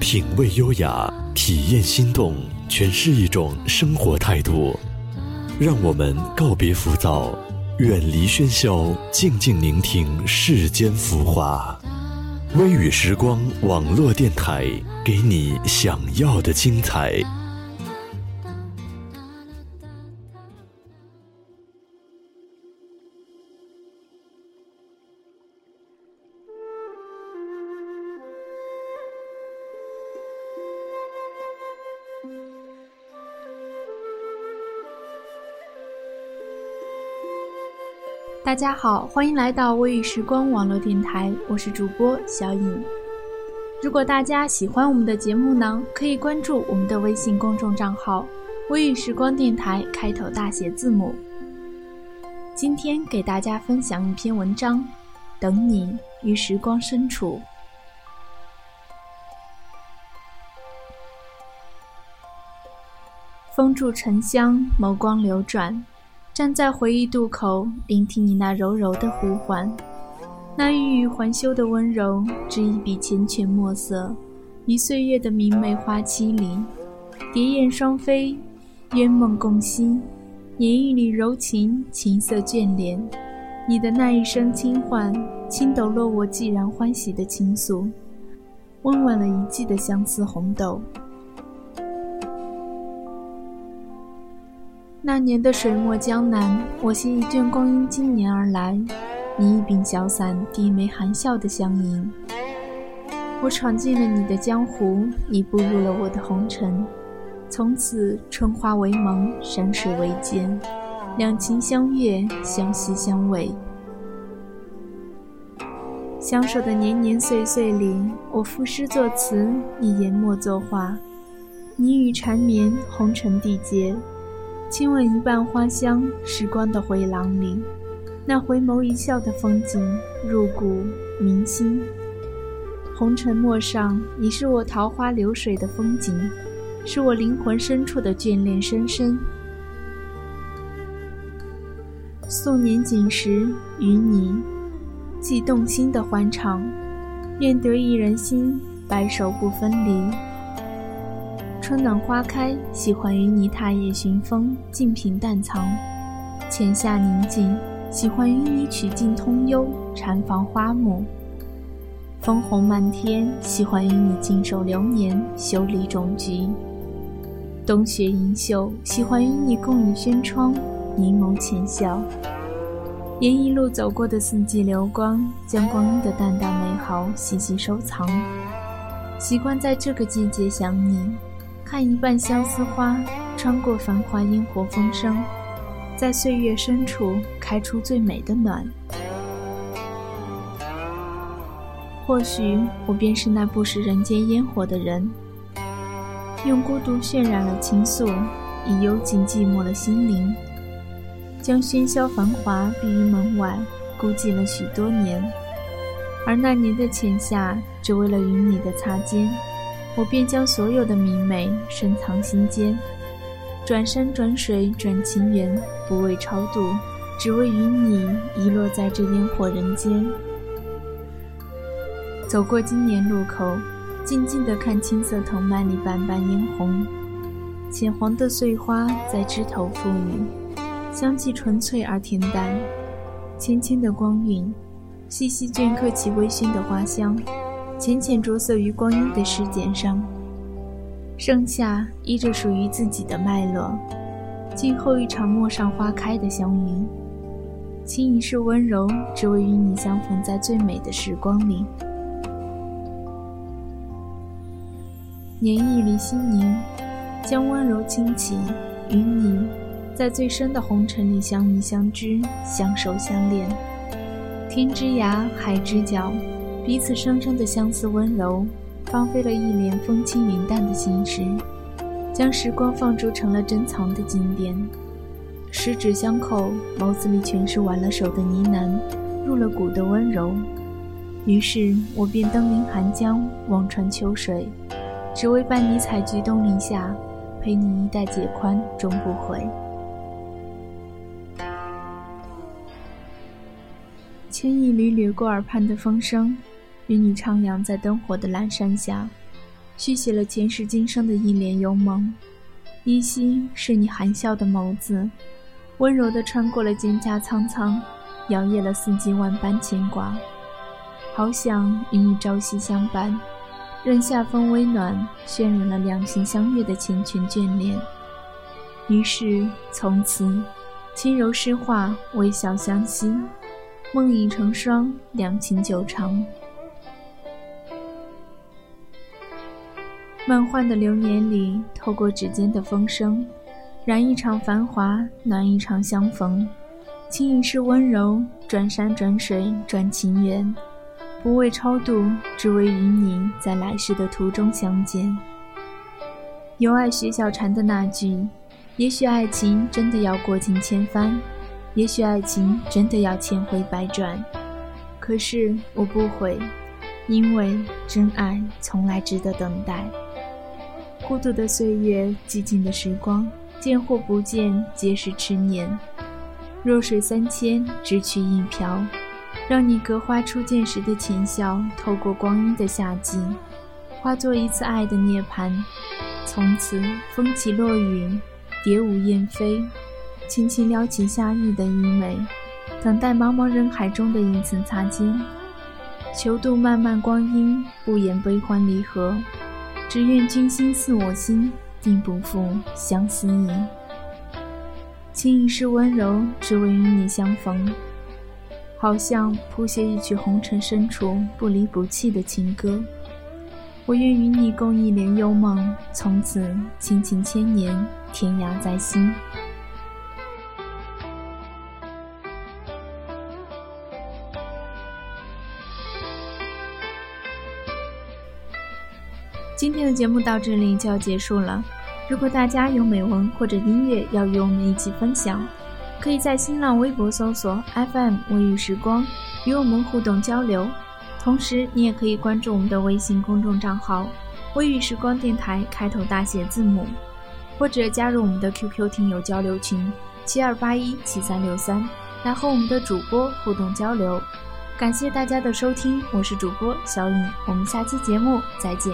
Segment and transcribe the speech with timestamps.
[0.00, 2.34] 品味优雅，体验心动，
[2.68, 4.78] 诠释一种生活态度。
[5.58, 7.34] 让我们告别浮躁，
[7.78, 11.78] 远离喧嚣，静静聆听世间浮华。
[12.56, 14.66] 微雨时光网络电台，
[15.02, 17.22] 给你想要的精彩。
[38.44, 42.84] 大家好，欢迎来到微雨时光网络电台，我是主播小颖。
[43.80, 48.26] 如果大家喜欢我们的节目呢，可以关注我们的微信公众账号
[48.68, 51.14] “微雨时光电台”，开头大写字母。
[52.52, 54.80] 今天给大家分享一篇文章，
[55.38, 57.40] 《等你于时光深处》。
[63.54, 65.86] 风住沉香，眸光流转。
[66.34, 69.70] 站在回忆渡口，聆听你那柔柔的呼唤，
[70.56, 74.16] 那欲语还休的温柔，只一笔缱绻墨色，
[74.64, 76.58] 于岁月的明媚花期里，
[77.34, 78.34] 蝶燕双飞，
[78.92, 80.00] 鸳梦共栖，
[80.56, 82.98] 年意里柔情，琴瑟眷恋，
[83.68, 85.12] 你的那一声轻唤，
[85.50, 87.86] 轻抖落我寂然欢喜的情愫，
[88.84, 90.80] 温婉了一季的相思红豆。
[95.04, 98.80] 那年的水墨江南，我携一卷光阴经年而来，
[99.36, 102.08] 你一柄小伞，低眉含笑的相迎。
[103.42, 106.86] 我闯进了你的江湖，你步入了我的红尘，
[107.48, 110.56] 从此春花为盟，山水为鉴，
[111.18, 113.50] 两情相悦，相惜相偎。
[116.20, 119.48] 相守的年年岁岁里，我赋诗作词，
[119.80, 120.96] 你研墨作画，
[121.74, 123.96] 你语缠绵，红尘缔结。
[124.72, 127.62] 亲吻一半花香，时光的回廊里，
[128.24, 129.78] 那回眸一笑的风景，
[130.26, 130.82] 入骨
[131.20, 131.82] 铭心。
[132.96, 136.18] 红尘陌上，你是我桃花流水的风景，
[136.86, 139.18] 是我灵魂深处的眷恋深深。
[142.26, 143.46] 素年锦时，
[143.78, 144.34] 与你
[145.20, 146.62] 既动心的欢畅，
[147.40, 148.58] 愿得一人心，
[148.88, 150.31] 白首不分离。
[151.72, 155.62] 春暖花开，喜欢与你踏叶寻风，静品淡藏；
[156.50, 157.56] 浅夏宁静，
[157.90, 161.02] 喜欢与你曲径通幽，禅房花木；
[162.20, 166.46] 枫红漫天，喜欢与你静守流年，修理种菊；
[167.64, 170.54] 冬雪银袖，喜欢与你共倚轩窗，
[170.94, 171.98] 凝眸浅笑。
[173.20, 178.06] 沿一路走过的四季流光，将光阴的淡淡美好细细收藏，
[179.18, 181.10] 习惯在这个季节想你。
[181.72, 183.00] 看一半相思花，
[183.34, 185.16] 穿过繁华烟火风声，
[185.96, 188.62] 在岁月深处开出最美的暖。
[192.06, 195.10] 或许我便是那不食人间烟火的人，
[196.44, 198.06] 用孤独渲染了情愫，
[198.66, 200.36] 以幽静寂寞了心灵，
[201.40, 203.58] 将喧嚣繁华闭于门外，
[203.96, 205.24] 孤寂了许多年。
[206.26, 209.26] 而那年的浅夏，只为了与你的擦肩。
[209.94, 212.78] 我便将所有的明媚深藏心间，
[213.66, 215.54] 转山转水转情缘，
[215.88, 216.60] 不为超度，
[217.18, 220.04] 只为与你遗落在这烟火人间。
[222.26, 223.54] 走过今年路口，
[224.02, 226.86] 静静地看青色藤蔓里斑斑嫣红，
[227.70, 230.24] 浅黄的碎花在枝头覆雨，
[230.90, 232.58] 香气纯粹而恬淡，
[233.38, 234.54] 浅浅的光晕，
[235.10, 237.14] 细细镌刻起微醺的花香。
[237.82, 240.00] 浅浅着色于光阴的诗笺上，
[241.18, 243.76] 盛夏依着属于自己的脉络，
[244.54, 246.70] 静候一场陌上花开的相遇。
[247.84, 248.86] 倾一世温柔，
[249.16, 251.64] 只为与你相逢在最美的时光里。
[255.40, 256.54] 年意里心凝，
[257.26, 258.36] 将温柔倾起，
[258.90, 259.44] 与你
[259.92, 263.48] 在最深的红尘里相遇相知，相守相恋。
[264.48, 266.12] 天之涯，海之角。
[266.64, 268.46] 彼此生生的相思温柔，
[268.84, 271.20] 芳菲了一帘风轻云淡的心事，
[272.12, 274.56] 将时光放逐成了珍藏的经典。
[275.50, 280.32] 十指相扣，眸子里全是挽了手的呢喃，入了骨的温柔。
[281.26, 284.48] 于是我便登临寒江，望穿秋水，
[285.14, 286.94] 只为伴你采菊东篱下，
[287.42, 289.44] 陪你衣带解宽终不悔。
[294.30, 296.36] 千亿缕掠过耳畔的风声，
[296.92, 299.08] 与你徜徉在灯火的阑珊下，
[299.78, 302.12] 续写了前世今生的一帘幽梦。
[302.84, 305.08] 依稀是你含笑的眸子，
[305.78, 307.80] 温柔地穿过了蒹葭苍苍，
[308.28, 310.14] 摇曳了四季万般牵挂。
[311.14, 313.18] 好想与你朝夕相伴，
[313.82, 317.74] 任夏风微暖，渲染了两情相悦的缱绻眷恋。
[318.88, 320.42] 于是从此，
[320.94, 323.10] 轻柔诗画，微笑相惜。
[323.94, 326.22] 梦影成双，两情久长。
[330.24, 333.26] 漫幻的流年里，透过指尖的风声，
[333.84, 336.48] 燃一场繁华，暖一场相逢。
[337.08, 340.54] 倾一世温柔，转山转水转情缘，
[341.24, 342.08] 不为超度，
[342.38, 345.14] 只为与你在来世的途中相见。
[346.58, 348.24] 有爱薛小禅的那句
[348.78, 351.12] ：“也许爱情真的要过尽千帆。”
[351.74, 354.22] 也许爱情真的要千回百转，
[355.00, 356.38] 可是我不悔，
[357.08, 357.58] 因为
[357.88, 359.84] 真爱从来值得等待。
[361.12, 363.30] 孤独的岁月，寂静的时光，
[363.60, 365.68] 见或不见，皆是痴念。
[366.62, 368.82] 弱水三千，只取一瓢，
[369.46, 373.18] 让你隔花初见时的浅笑，透过光阴的夏季，
[374.00, 375.52] 化作一次爱的涅槃。
[376.24, 376.80] 从此
[377.14, 378.18] 风起落雨，
[378.64, 379.62] 蝶舞燕飞。
[380.28, 382.16] 轻轻撩起夏日的衣袂，
[382.82, 385.20] 等待茫茫人海中的一次擦肩。
[386.18, 389.14] 求渡漫漫光阴，不言悲欢离合，
[389.92, 391.52] 只愿君心似我心，
[391.82, 393.50] 定不负相思意。
[395.12, 397.70] 倾一世温柔，只为与你相逢。
[398.78, 402.82] 好像谱写一曲红尘深处不离不弃的情歌。
[403.84, 406.42] 我愿与你共一帘幽梦，从此
[406.78, 407.76] 倾情千年，
[408.14, 409.12] 天涯在心。
[419.62, 421.62] 今天的节目到这里就要结束了。
[422.08, 425.40] 如果大家有美文或者音乐要与我们一起分享，
[426.00, 427.62] 可以在新浪微博搜索
[427.92, 429.06] FM 微雨时光
[429.46, 430.66] 与我们互动交流。
[431.22, 434.08] 同时，你也可以关注我们的微信公众账号
[434.56, 436.84] “微雨时光电台”，开头大写字母，
[437.56, 439.92] 或者加入我们的 QQ 听友交流群
[440.24, 441.88] 七二八一七三六三，
[442.24, 444.20] 来和我们的主播互动交流。
[444.76, 448.92] 感谢大家的收听，我是主播小颖，我们下期节目再见。